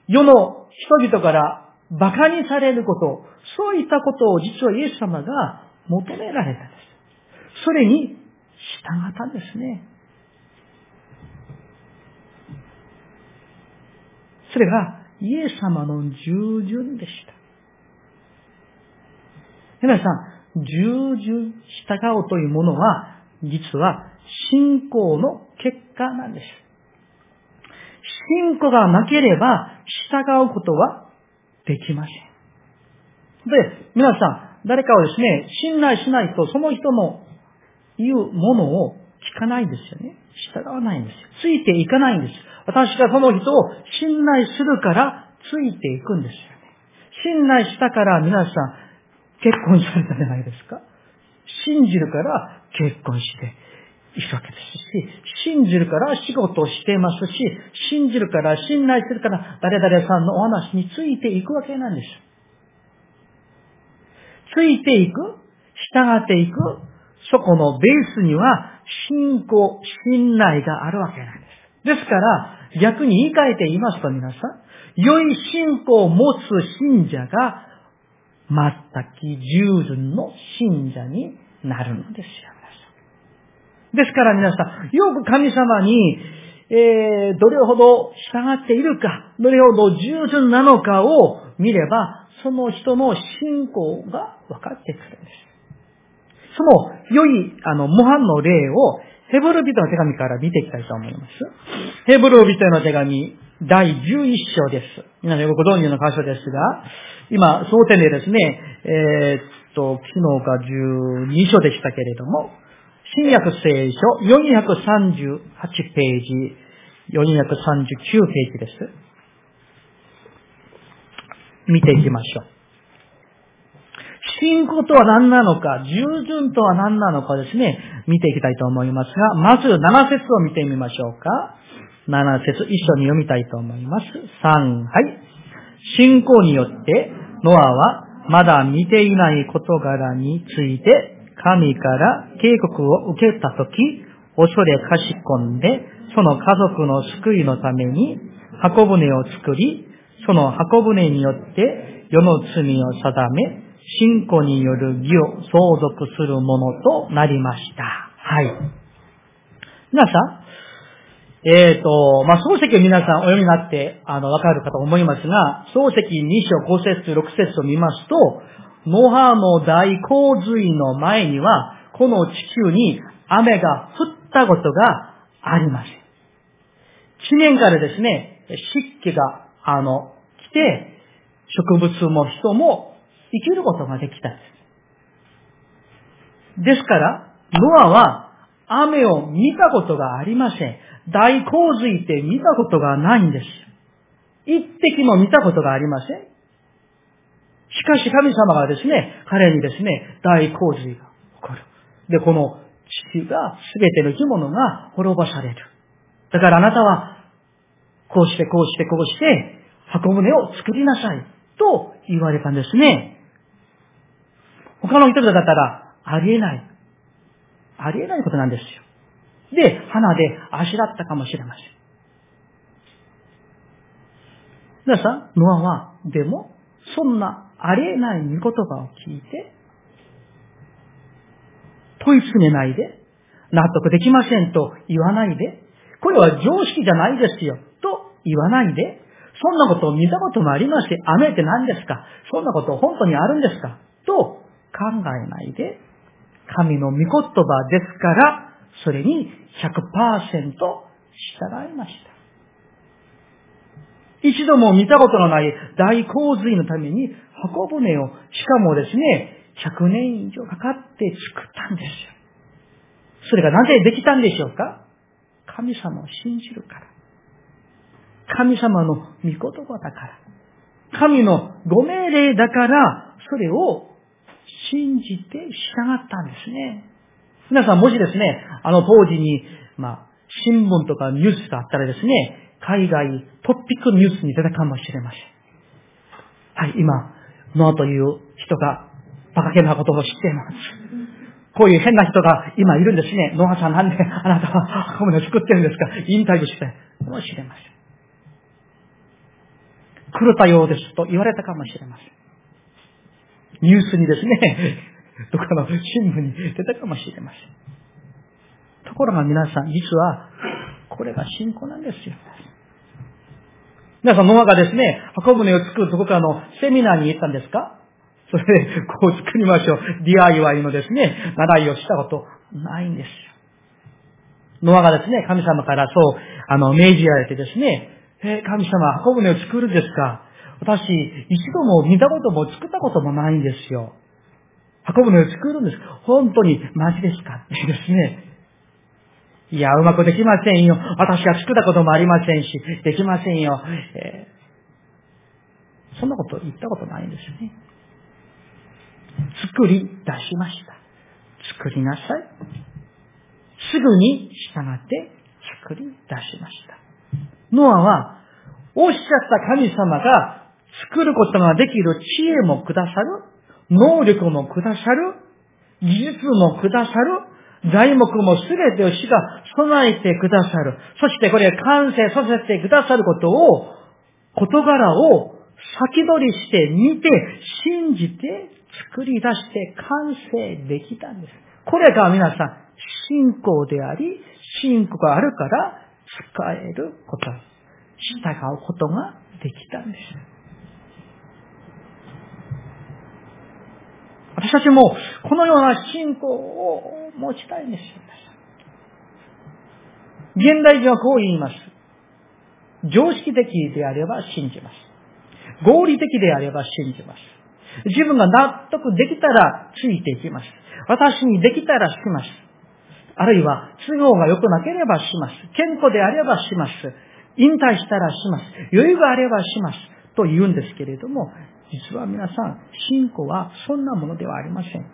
[0.07, 3.27] 世の人々から馬鹿にされること。
[3.57, 6.77] そういったことを実はイエス様が求められたんで
[7.59, 7.65] す。
[7.65, 8.17] それに従
[9.11, 9.89] ったんですね。
[14.53, 17.42] それがイエス様の従順でした。
[19.83, 21.55] 皆さん、従順
[21.89, 24.07] 従うというものは、実は
[24.51, 26.47] 信仰の結果なんです。
[28.45, 31.11] 信仰がなければ従うことは
[31.67, 33.51] できません。
[33.51, 37.27] で、皆さん、誰かをですね、信頼しないとその人の
[37.99, 38.97] 言うものを
[39.37, 40.17] 聞かないんですよね。
[40.55, 41.29] 従わないんですよ。
[41.43, 42.35] ついていかないんです。
[42.67, 46.47] 私がその人を信頼するからついていくんですよね。
[47.25, 48.53] 信頼したから皆さん、
[49.43, 50.81] 結婚されたじゃないですか。
[51.67, 53.55] 信じるから結婚して
[54.17, 57.33] いくわけですし、信じるから仕事をしていますし、
[57.91, 62.09] 信じるから信頼するから誰々さんのお話についていくわけなんです。
[64.55, 65.39] ついていく、
[65.95, 66.59] 従っていく、
[67.31, 71.47] そこのベースには信仰、信頼があるわけなんで
[71.85, 71.97] す。
[71.97, 74.41] ですから、逆に言い換えて言いますと皆さん、
[74.97, 76.39] 良い信仰を持つ
[76.79, 77.72] 信者が
[78.53, 82.53] 全く従順の信者になるのですよ。
[83.95, 86.17] ですから皆さん、よく神様に、
[86.71, 96.57] えー、どれほど従っているか、どれほど従順なのかを見れば、その人の信仰が分かってくるんです。
[96.57, 99.01] その良い、あの、模範の例を、
[99.33, 101.33] ヘブル人の手紙から見ていきたいと思います。
[102.05, 104.85] ヘブル人の手紙、第11章です。
[105.23, 106.85] 皆さんよくご存知の箇所ですが、
[107.31, 112.51] 今、争点でですね、えー、っと、昨日か12章でしたけれども、
[113.17, 115.39] 新約聖書438
[115.95, 116.57] ページ、
[117.17, 118.91] 439ページです。
[121.69, 122.62] 見ていきましょう。
[124.41, 131.57] 信仰とは何なのか、従順とは何なのかですね、見ていきたいと思いますが、まず7節を見てみましょうか。
[132.09, 134.07] 7節一緒に読みたいと思います。
[134.43, 135.21] 3、はい。
[135.97, 143.73] 信仰によって、ノアはまだ見ていない事柄について、神から警告を受けたとき、
[144.37, 145.83] 恐れかし込んで、
[146.15, 148.19] その家族の救いのために、
[148.63, 149.89] 箱舟を作り、
[150.27, 157.85] その箱舟によって世の罪を定め、信仰による義を相続するものとなりました。
[158.17, 158.47] はい。
[159.93, 160.43] 皆さん、
[161.45, 168.43] えっ、ー、と、まあ、漱石を皆さんお読みになって、あの、わかるかと思いますが、漱石2章5節6節を見ますと、
[168.87, 172.33] ノハの大洪水の前には、この地
[172.65, 175.93] 球に雨が降ったことがありません。
[177.29, 180.15] 地面からですね、湿気が、あの、
[180.51, 180.99] 来て、
[181.49, 182.92] 植物も人も
[183.33, 184.29] 生きることができた
[186.59, 186.83] です。
[186.85, 188.33] から、ノアは
[188.67, 190.77] 雨を見たことがありません。
[191.09, 193.47] 大洪水って見たことがないんです。
[194.45, 196.33] 一滴も見たことがありません。
[197.71, 201.07] しかし神様がですね、彼にですね、大洪水が
[201.41, 201.63] 起こる。
[202.11, 202.61] で、この
[203.15, 205.57] 地球が全ての生き物が滅ぼされる。
[206.33, 207.17] だからあなたは、
[208.09, 211.27] こうしてこうしてこうして、箱舟を作りなさい。
[211.59, 213.22] と言われたんですね。
[214.83, 216.71] 他の人々だったら、ありえない。
[217.79, 218.67] ありえないことなんですよ。
[219.53, 221.65] で、花であしらったかもしれません。
[224.87, 226.57] 皆さん、ノアは、でも、
[226.97, 228.51] そんなありえない御言葉
[228.83, 229.53] を聞いて、
[232.01, 232.99] 問い詰めないで、
[233.53, 235.63] 納得できませんと言わないで、
[236.01, 239.01] これは常識じゃないですよ、と言わないで、
[239.41, 242.05] そんなことを見たこともありまして、雨って何ですか？
[242.33, 243.79] そんなこと本当にあるんですか？
[244.05, 244.42] と
[244.73, 245.79] 考えないで、
[246.57, 247.21] 神の御言葉
[247.71, 248.49] ですから、
[248.85, 249.31] それに
[249.63, 252.13] 100%従いました。
[254.29, 259.37] 一度も見たことのない大洪水のために箱舟を、しかもですね、
[259.79, 261.91] 100年以上かかって作ったんですよ。
[263.31, 264.87] それがなぜできたんでしょうか？
[265.47, 266.87] 神様を信じるから。
[268.35, 270.19] 神様の御言葉だから。
[270.99, 273.92] 神のご命令だから、それを
[274.71, 276.85] 信じて従ったんですね。
[277.51, 279.45] 皆さんもしですね、あの当時に、
[279.77, 280.07] まあ、
[280.45, 283.09] 新聞とかニュースがあったらですね、海外
[283.43, 285.21] トピックニュースに出たかもしれません。
[286.55, 287.15] はい、今、
[287.57, 288.89] ノアという人が
[289.35, 290.57] 馬鹿げなことを知っています。
[291.55, 293.35] こういう変な人が今いるんですね。
[293.37, 296.93] ノアさんなんであなたはこういうの作ってるんですかインタビューして。
[297.05, 297.65] かもしれません。
[300.13, 302.07] 狂ったようですと言われたかもしれません。
[303.61, 304.79] ニュースにですね、
[305.33, 307.41] どこかの新聞に出たかもしれません。
[308.89, 310.29] ところが皆さん、実は、
[310.89, 312.15] これが信仰なんですよ。
[314.03, 317.79] 皆さん、ノアがですね、箱舟を作るどこかのセミナーに行ったんですか？
[318.31, 319.79] それで、こう作りましょう。
[320.05, 323.13] DIY のですね、習いをしたことないんですよ。
[324.63, 327.89] ノアがですね、神様からそう、あの、命じられてですね、
[328.25, 330.23] え神様、箱舟を作るんですか？
[330.63, 330.87] 私、
[331.29, 333.95] 一度も見たことも作ったこともないんですよ。
[334.85, 335.77] 箱舟を作るんです。
[336.05, 338.25] 本当にマジですかってですね。
[339.51, 340.77] いや、うまくできませんよ。
[340.99, 342.49] 私は作ったこともありませんし、
[342.85, 343.61] できませんよ。
[343.95, 347.53] えー、そんなこと言ったことないんですよね。
[349.53, 350.75] 作り出しました。
[351.59, 352.07] 作りなさい。
[353.73, 355.11] すぐに従って
[355.65, 356.79] 作り出しました。
[357.51, 358.19] ノアは、
[358.75, 360.42] おっしゃった神様が
[360.89, 363.25] 作ることができる知恵もくださる、
[363.71, 365.15] 能力もくださる、
[365.83, 370.79] 技術もくださる、材木もすべてを死が備えてくださる。
[371.01, 373.75] そしてこれ完成させてくださることを、
[374.35, 375.37] 事柄を
[375.79, 377.09] 先取りして見て、
[377.65, 378.51] 信じて
[378.91, 381.33] 作り出して完成できたんです。
[381.67, 382.57] これが皆さん、
[383.09, 384.21] 信仰であり、
[384.61, 385.79] 信仰があるから
[386.35, 387.35] 使えること、従
[388.55, 390.32] うことができたんです。
[394.37, 394.97] 私たちも
[395.29, 398.03] このような信仰を持ちたいんですよ。
[400.37, 401.55] 現代人はこう言います。
[402.89, 404.75] 常識的であれば信じます。
[405.65, 407.21] 合理的であれば信じます。
[407.87, 410.47] 自分が納得できたらついていきます。
[410.89, 412.29] 私にできたらします。
[413.15, 415.35] あるいは都合が良くなければします。
[415.55, 416.73] 健康であればします。
[417.37, 418.45] 引退したらします。
[418.73, 419.79] 余裕があればします。
[420.17, 421.31] と言うんですけれども、
[421.73, 424.87] 実は皆さん、信仰はそんなものではありません。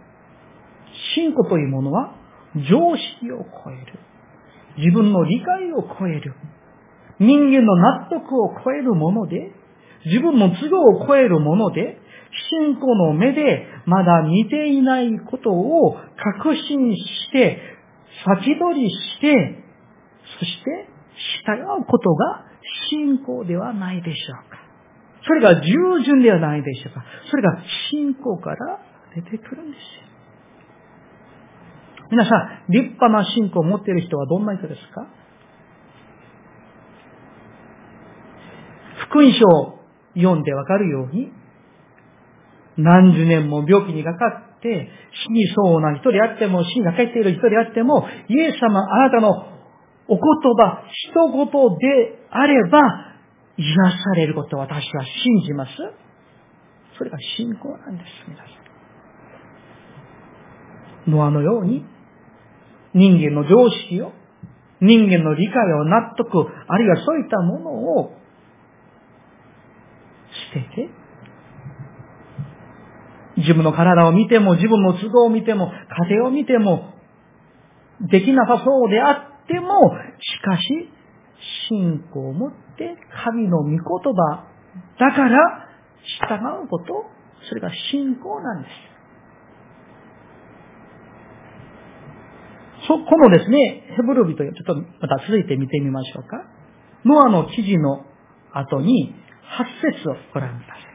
[1.14, 2.14] 信仰というものは
[2.54, 3.98] 常識を超える。
[4.78, 6.34] 自分の理解を超える。
[7.18, 9.50] 人間の納得を超えるもので、
[10.06, 11.98] 自分の都合を超えるもので、
[12.50, 17.58] 信仰の目でまだ見ていないことを確信して、
[18.24, 19.64] 先取りして、
[20.38, 20.88] そして
[21.44, 22.44] 従うことが
[22.90, 24.47] 信仰ではないでしょう。
[25.26, 27.04] それが従順ではないでしょうか。
[27.30, 28.80] それが信仰から
[29.14, 30.08] 出てくるんですよ。
[32.10, 32.36] 皆さ
[32.68, 35.06] ん、立派な信仰を持っている人はどんな人ですか？
[39.10, 39.78] 福音書を
[40.14, 41.32] 読んでわかるように、
[42.76, 44.26] 何十年も病気にかか
[44.56, 44.88] って、
[45.26, 49.30] 死にそうな人であっても、死にかけている人であっても、イエス様、あなたの
[50.08, 50.20] お言
[50.56, 52.80] 葉、一言であれば、
[53.58, 55.72] 癒されることを私は信じます。
[56.96, 58.44] それが信仰なんです、皆さ
[61.06, 61.10] ん。
[61.10, 61.84] ノアのように、
[62.94, 64.12] 人間の常識を、
[64.80, 68.12] 人間の理解を納得、あるいはそういったものを
[70.54, 70.90] 捨てて、
[73.38, 75.70] 自分の体を見ても、自分の都合を見ても、
[76.06, 76.94] 家庭を見ても、
[78.00, 79.10] できなさそうであ
[79.44, 80.90] っても、しかし、
[81.68, 84.48] 信仰を持って神の御言葉
[84.98, 85.68] だから
[86.28, 87.04] 従うこと、
[87.48, 88.72] それが信仰なんです。
[92.86, 96.44] そ、このですね、ヘブル人、ちょっとまた続いて見てみましょうか。
[97.04, 98.04] ノアの記事の
[98.52, 99.14] 後に、
[99.58, 100.88] 8節をご覧ください。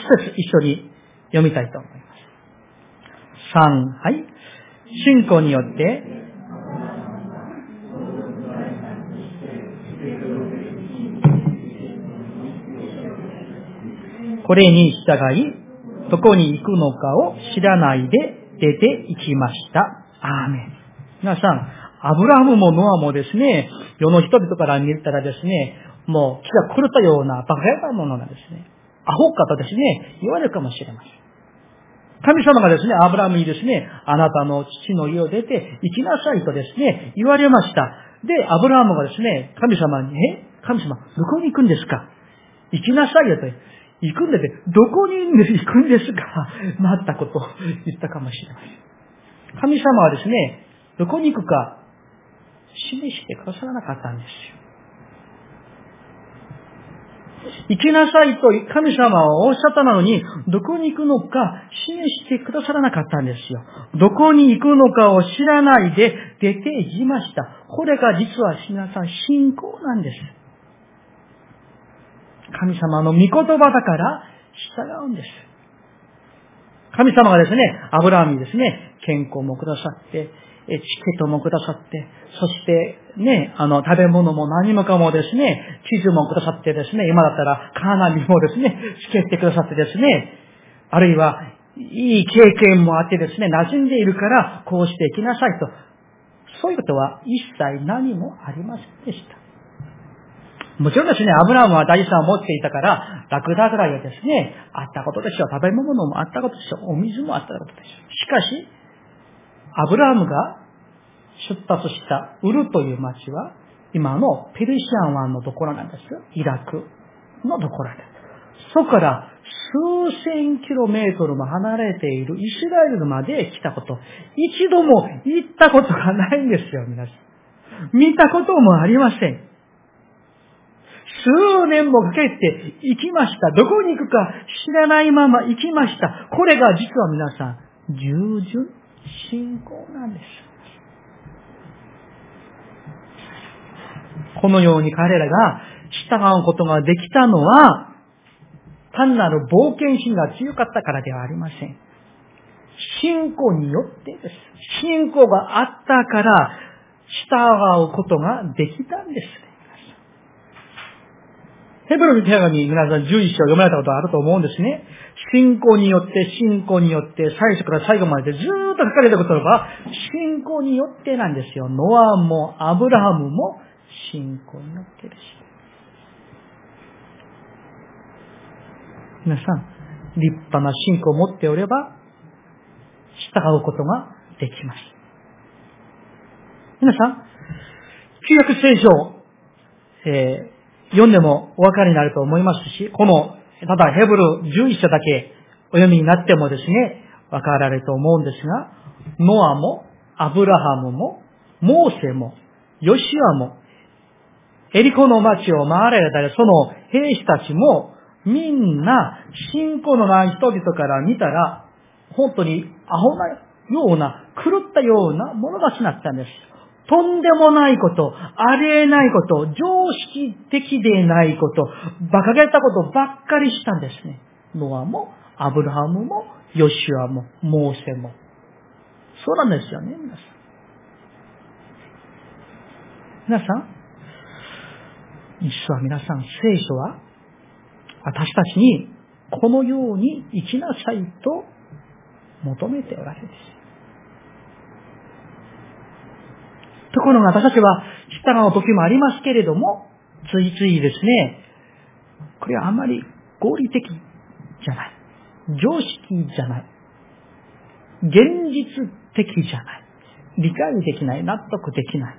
[0.00, 0.90] 8節一緒に
[1.26, 1.98] 読みたいと思います。
[3.54, 4.24] 3、はい。
[5.04, 6.17] 信仰によって、
[14.48, 18.18] これに従い、どこに行くのかを知らないで
[18.58, 19.80] 出て行きました。
[20.22, 20.72] アーメン。
[21.20, 21.68] 皆さん、
[22.00, 28.64] アブラハムもノアもですね、世の人々から見たらですね、もう気が狂ったようなバカやなものなんですね。
[29.04, 31.12] アホかとですね、言われるかもしれません。
[32.24, 37.82] 神様がですね、アブラハムにですね、あなたの父の家を出て行きなさいとですね、言われました。
[38.24, 42.08] で、アブラハムがですね、神様に、え神様、どこに行くんですか？
[42.72, 43.42] 行きなさいよと。
[44.00, 46.22] 行くんでて、どこに行くんですか？
[46.80, 47.42] なったことを
[47.86, 49.60] 言ったかもしれません。
[49.60, 50.66] 神様はですね、
[50.98, 51.78] どこに行くか
[52.74, 54.58] 示してくださらなかったんですよ。
[57.68, 63.62] 行きなさいと神様はおっしゃったのに、どこに行くのか示してくださらなかったんですよ。
[63.94, 67.42] どこに行くのかを知らないで出て行きました。
[67.68, 70.16] これが実は皆さん信仰なんです。
[72.52, 74.22] 神様の御言葉だから
[74.76, 75.28] 従うんです。
[76.96, 80.30] 神様がですね、アブラハムにですね、健康もくださって、
[80.68, 82.06] チケットもくださって、
[82.38, 88.76] そしてね、あの、食べ物も何もかもですね、地図もくださってですね、今だったらカーナビもですね、
[89.08, 90.32] つけてくださってですね、
[90.90, 91.40] あるいは、
[91.76, 95.68] いい経験もあってですね、馴染んでいるから、こうしていきなさいと。
[96.60, 99.47] そういうことは一切何もありませんでした。
[100.78, 105.48] もちろんですね、アブラムは大地さを持っていたから、ラクダぐらいはですね、あったことでしょう。
[105.50, 106.92] 食べ物もあったことでしょう。
[106.92, 108.12] お水もあったことでしょう。
[108.12, 108.68] しかし、
[109.74, 110.58] アブラムが
[111.48, 113.52] 出発したウルという町は、
[113.92, 116.20] 今のペルシアン湾のところなんですよ。
[116.34, 116.84] イラク
[117.44, 118.72] のところです。
[118.74, 119.30] そこから
[119.72, 123.98] 数千キロメートルも離れているイスラエルまで来たこと、
[124.36, 127.16] 一度も行ったことがないんですよ、皆さん。
[127.92, 129.47] 見たこともありません。
[131.24, 133.50] 数年もかけて行きました。
[133.52, 134.32] どこに行くか
[134.66, 136.28] 知らないまま行きました。
[136.30, 137.58] これが実は皆さん、
[137.96, 138.68] 従順
[139.30, 140.24] 信仰なんです。
[144.40, 145.60] このように彼らが
[146.08, 147.94] 従うことができたのは、
[148.92, 151.76] 単なる冒険心が強かったからではありません。
[153.00, 154.34] 信仰によってです。
[154.82, 156.50] 信仰があったから、
[157.30, 159.47] 従うことができたんです。
[161.88, 164.84] ヘブルの手紙、皆さん11章読まれたことあると思うんですね。
[165.32, 169.66] 信仰によって、信仰によって、最初から最後までずっと書かれたことが、
[170.12, 171.70] 信仰によってなんですよ。
[171.70, 173.60] ノアもアブラハムも
[174.12, 175.18] 信仰によってです。
[179.24, 181.96] 皆さん、立派な信仰を持っておれば、
[183.32, 184.78] 従うことができます。
[186.82, 187.24] 皆さん、
[188.28, 188.88] 旧約聖書、
[190.04, 190.57] えー、
[190.90, 193.36] 読んでもお分かりになると思いますし、この、
[193.66, 195.32] ただヘブル11章だけ
[195.72, 198.70] お読みになってもですね、分かられると思うんですが、
[199.18, 199.84] ノアも、
[200.16, 201.22] アブラハムも、
[201.60, 202.34] モーセも、
[202.80, 203.56] ヨシアも、
[204.74, 209.18] エリコの町を回られたり、その兵士たちも、みんな
[209.52, 211.64] 信仰のない人々から見たら、
[212.14, 216.28] 本当にアホなような、狂ったような者たちになったんです。
[216.88, 221.68] とんでもないこと、ありえないこと、常識的でないこと、
[222.00, 224.20] 馬鹿げたことばっかりしたんですね。
[224.54, 226.24] ノアも、アブラハムも、
[226.54, 228.10] ヨシュアも、モーセも。
[229.24, 230.38] そうなんですよね、皆さん。
[233.28, 233.68] 皆さん、
[235.42, 236.96] 実は皆さん、聖書は、
[238.02, 238.88] 私たちに、
[239.30, 241.44] このように生きなさいと
[242.44, 243.57] 求めておられるんです。
[246.98, 247.82] ところが私たちは
[248.24, 249.86] 従う時もありますけれども、
[250.32, 251.44] ついついですね、
[252.40, 253.02] これはあまり
[253.40, 254.92] 合理的じゃない。
[255.62, 256.64] 常識じゃない。
[258.02, 258.12] 現
[258.50, 259.84] 実的じゃない。
[260.38, 261.24] 理解できない。
[261.24, 262.18] 納得できない。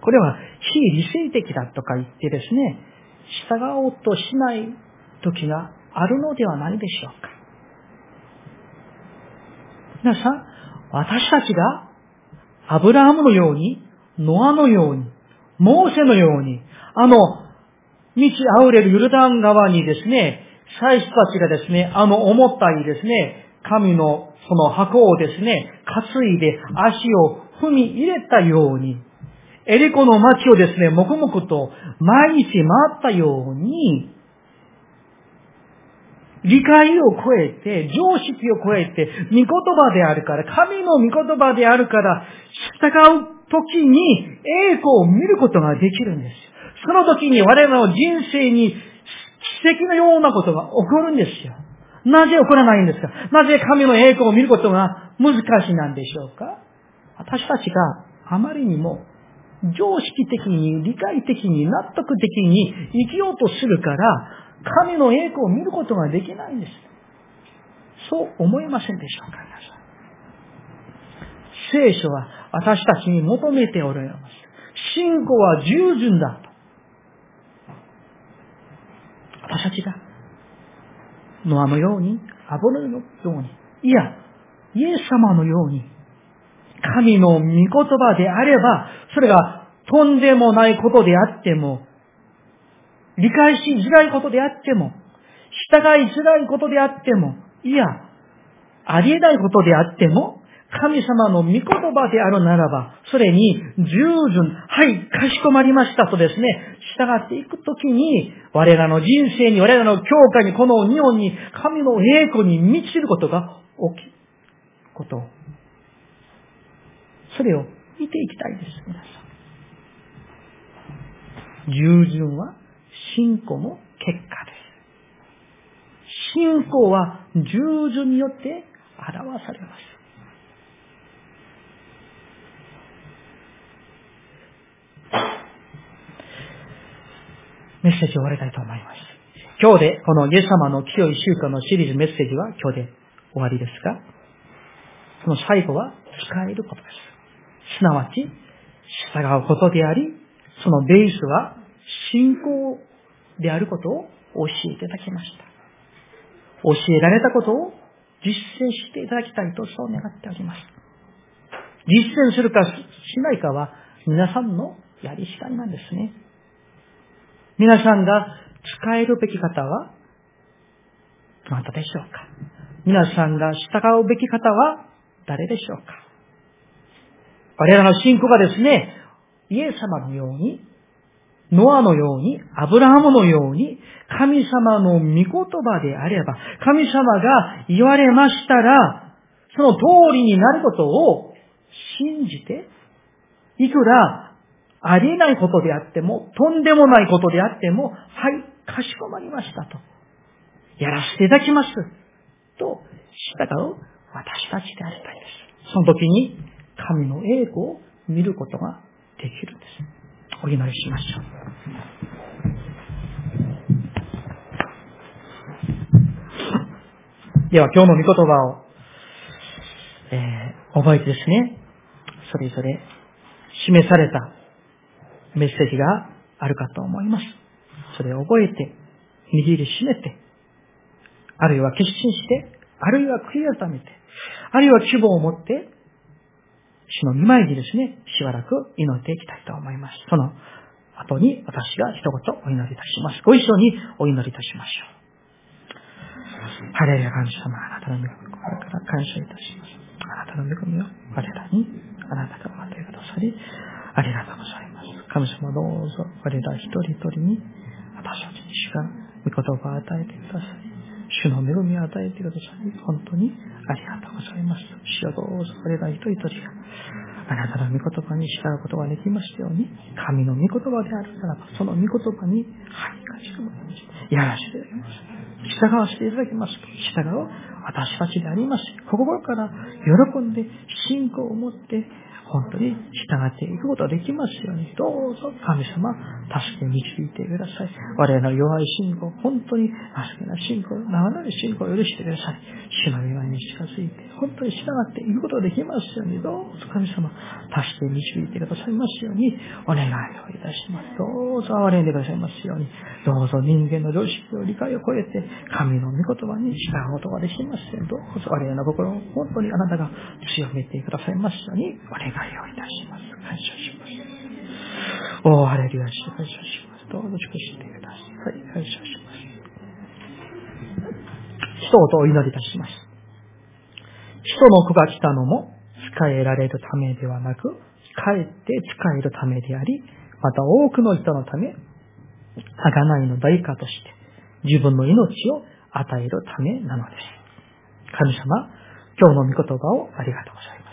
[0.00, 2.78] これは非理性的だとか言ってですね、
[3.48, 4.68] 従おうとしない
[5.22, 7.28] 時があるのではないでしょうか。
[10.04, 10.46] 皆さん、
[10.92, 11.87] 私たちが
[12.68, 13.82] アブラハムのように、
[14.18, 15.04] ノアのように、
[15.58, 16.60] モーセのように、
[16.94, 20.44] あの、道あふれるユルダン川にですね、
[20.80, 29.00] 祭司たちがですね、あの重たいですね、神のその箱をですね、担いで足を踏み入れたように、
[29.66, 32.62] エリコの町をですね、黙々と毎日回
[32.98, 34.10] ったように、
[36.48, 42.24] 理解を超えて、常識を超えて、御言葉であるから、神の御言葉であるから、
[42.80, 42.88] 従
[43.20, 44.22] う時に
[44.72, 46.34] 栄光を見ることができるんです。
[46.86, 47.96] その時に我々の人
[48.32, 51.54] 生に奇跡のようなことが起こるんですよ。
[52.04, 53.08] なぜ起こらないんですか？
[53.32, 55.34] なぜ神の栄光を見ることが難
[55.66, 56.58] しいなんでしょうか？
[57.18, 59.04] 私たちがあまりにも
[59.76, 64.28] 常識的に、理解的に、納得的に生きようとするから、
[64.64, 66.72] 神の栄光を見ることができないんです。
[68.10, 69.78] そう思いませんでしょうか、皆さん。
[71.72, 74.48] 聖書は私たちに求めておられます。
[74.94, 76.48] 信仰は従順だと。
[79.42, 79.96] 私たちが、
[81.46, 83.50] ノアのように、アボルのように、
[83.82, 84.16] いや、
[84.74, 85.84] イエス様のように、
[86.94, 91.86] 神の御言葉であれば、それがとんでもないことであっても、
[93.18, 94.92] 理解しづらいことであっても、
[95.70, 97.84] 従いづらいことであっても、いや、
[98.86, 100.40] ありえないことであっても、
[100.70, 109.06] 神様の御言葉であるならば、それに従順、はい、かしこまりましたとですね、従っていくときに、我らの人
[109.38, 113.60] 生に、我らの教会に、この日本に、神の栄光に満ちることが
[113.96, 114.12] 起きる
[114.94, 115.22] こと。
[117.36, 117.64] それを
[117.98, 119.06] 見ていきたいです、皆さ
[121.66, 121.72] ん。
[121.72, 122.54] 従順は
[123.16, 126.32] 信仰の結果です。
[126.34, 128.64] 信仰は従順によって
[128.98, 129.98] 表されます。
[137.82, 138.98] メッセージを終わりたいと思います。
[139.60, 142.92] 今日でこのイエス様の清い習慣のシリーズメッセージは今日で
[143.32, 144.00] 終わりですが、
[145.24, 145.94] その最後は
[146.28, 147.78] 使えることです。
[147.78, 148.22] すなわち、
[149.12, 150.14] 従うことであり、
[150.62, 151.56] そのベースは
[152.12, 152.78] 信仰
[153.40, 155.44] であることを教えていただきました。
[156.62, 157.72] 教えられたことを
[158.24, 160.60] 実践していただきたいとそう願っております。
[161.86, 163.72] 実践するかしないかは
[164.06, 166.12] 皆さんのやりしかいなんですね。
[167.58, 168.26] 皆さんが
[168.82, 169.92] 使えるべき方は
[171.48, 172.28] どなたでしょうか
[172.84, 174.86] 皆さんが従うべき方は
[175.26, 176.08] 誰でしょうか
[177.58, 178.94] 我らの信仰がですね、
[179.50, 180.60] イエス様のように
[181.52, 183.78] ノアのように、アブラハムのように、
[184.18, 189.14] 神様の御言葉であれば、神様が言われましたら、
[189.56, 189.80] その通
[190.12, 191.34] りになることを
[191.98, 192.68] 信じて
[193.58, 194.28] いくら
[194.80, 198.04] ありえないことであっても、とんでもないことであっても、はい、
[198.66, 199.78] かしこまりましたと。
[200.78, 201.68] やらせていただきます。
[202.58, 202.82] と、
[203.36, 203.76] 従う
[204.14, 205.26] 私たちでありたいで
[205.66, 205.72] す。
[205.72, 206.38] その時に、
[206.76, 208.80] 神の栄光を見ることが
[209.18, 209.97] できるんです。
[210.44, 211.38] お祈りしましょう。
[217.50, 218.64] では今日の御言葉を、
[220.12, 221.58] えー、覚えてですね、
[222.30, 222.78] それぞれ
[223.66, 224.32] 示された
[225.34, 227.24] メッセージがあるかと思います。
[227.96, 228.74] それを覚えて、
[229.32, 230.16] 握りしめて、
[231.38, 233.86] あるいは決心して、あるいは悔い改めて、
[234.52, 235.68] あるいは希望を持って、
[236.88, 239.98] 主の見舞いにですね、しばらく祈っていきたいと思います。
[240.08, 240.32] その
[240.96, 242.12] 後に私が一言
[242.44, 243.22] お祈りいたします。
[243.24, 244.98] ご一緒にお祈りいたしましょう。
[246.72, 249.70] ハレルヤ神様、あなたの御心から感謝いたします。
[250.00, 251.66] あなたの御込みを我らに、
[252.10, 253.34] あなたが待ってくださり、
[253.94, 254.88] ありがとうございます。
[255.12, 257.42] 神様どうぞ我ら一人一人に、
[257.96, 258.82] 私たちに主が
[259.24, 260.67] 御言葉を与えてください。
[261.24, 262.70] 主の恵みを与えてください。
[262.84, 263.32] 本当に
[263.68, 264.64] ありがとうございます。
[265.00, 266.52] 主よどうぞ我ら一人一人が
[267.28, 269.68] あなたの御言葉に従うことができましたように、
[270.06, 273.48] 神の御言葉であるならば、その御言葉に、はい、感謝を
[274.10, 275.18] やらせていただきます。
[275.60, 276.52] 従わせていただきます、
[276.94, 277.28] 従う
[277.64, 278.64] 私たちであります。
[278.90, 279.50] 心から
[280.12, 280.44] 喜んで、
[280.88, 281.84] 信仰を持って、
[282.28, 282.76] 本当に従
[283.26, 285.94] っていくことができますように、どうぞ神様、
[286.28, 287.70] 助け導いてください。
[287.96, 292.40] 我々の弱い信仰、本当に助けな信仰、長なる信仰を許してください。
[292.84, 297.08] 主の祝いに近づいて、本当に従っていくことができますように、どうぞ神様、
[297.48, 299.32] 助け導いてくださいますように、
[299.66, 300.98] お願いをいたします。
[300.98, 301.04] ど
[301.36, 302.68] うぞ憐れんでくださいますように、
[303.06, 305.24] どうぞ人間の常識を理解を超えて、
[305.56, 309.90] 神の御言葉に従うことができますように、どうぞ我々の心を本当にあなたが
[310.36, 313.04] 強めてくださいますように、お願いいをいたします。
[313.22, 313.92] 感謝します。
[315.24, 316.88] おー、ハレルヤし感謝します。
[316.90, 317.96] どうぞ祝してくださ
[318.30, 318.40] い。
[318.54, 319.18] 感謝します。
[321.58, 322.70] 一言お祈りいたします。
[324.22, 325.54] 人の子が来たのも、
[325.94, 327.50] 使えられるためではなく、
[327.94, 329.82] かえって使えるためであり、
[330.22, 331.54] また多くの人のため、
[332.36, 333.94] 贖いの代価として、
[334.44, 335.42] 自分の命を
[335.72, 337.18] 与えるためなのです。
[337.96, 338.50] 神様、
[339.00, 340.67] 今日の御言葉をありがとうございます。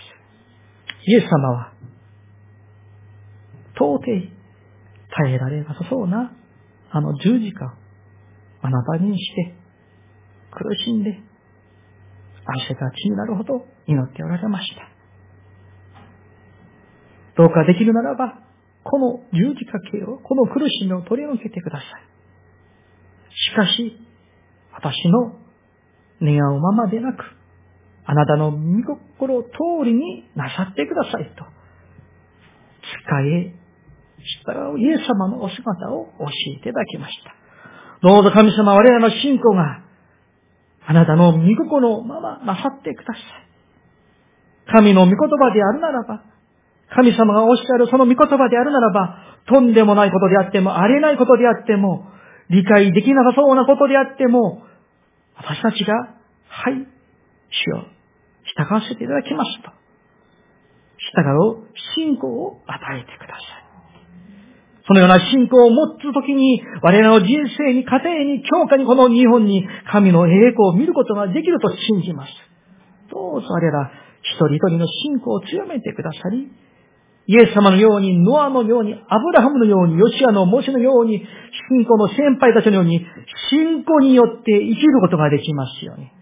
[1.07, 1.73] イエス様は、
[3.75, 6.35] 到底耐えられなさそうな、
[6.89, 7.69] あの十字架を
[8.61, 9.55] あなたにして、
[10.51, 11.19] 苦しんで、
[12.45, 14.89] 汗が血になるほど祈っておられました。
[17.37, 18.39] どうかできるならば、
[18.83, 21.85] この十字架形を、この苦しみを取り除けてください。
[23.51, 23.97] しかし、
[24.73, 25.33] 私の
[26.21, 27.23] 願うままでなく、
[28.05, 29.49] あなたの御心通
[29.83, 31.43] りになさってくださいと、
[32.83, 33.53] 使え、
[34.45, 36.25] 従うイエス様のお姿を教
[36.57, 37.35] えていただきました。
[38.01, 39.81] どうぞ神様、我らの信仰が、
[40.87, 43.23] あなたの御心のままなさってください。
[44.71, 46.23] 神の御言葉であるならば、
[46.95, 52.07] 神様がおっしゃるその御言葉であるならば、とんでもないことであっても、ありえないことであっても、
[52.49, 54.63] 理解できなさそうなことであっても、
[55.35, 55.93] 私たちが、
[56.47, 56.87] はい、
[57.49, 57.94] 主よう、
[58.57, 59.71] 従わせていただきますと。
[60.97, 63.65] 従う信仰を与えてください。
[64.87, 72.31] そのような信仰を持つときに、我々の人生に、家庭に、教科に、この日本に、神の栄光を見ることができると信じます。
[73.11, 73.91] どうぞ我ら、
[74.21, 76.51] 一人一人の信仰を強めてくださり、
[77.27, 81.25] イエス様のように、ノアのように、アブラハムのように、ヨシアのモシのように、
[81.69, 83.03] 信仰の先輩たちのように、
[83.49, 86.14] 信仰によって生きることができますように。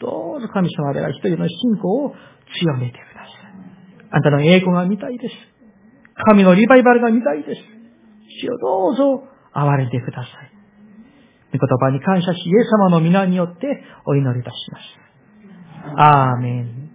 [0.00, 2.14] どうぞ神様では一人の信仰を
[2.58, 4.10] 強めてください。
[4.10, 5.34] あなたの栄光が見たいです。
[6.26, 7.60] 神のリバイバルが見たいです。
[8.42, 9.24] 主をどうぞ
[9.54, 10.50] 憐れてください。
[11.52, 13.66] 御言葉に感謝し、イエス様の皆によって
[14.06, 15.00] お祈りいたします。
[15.96, 16.89] アーメン。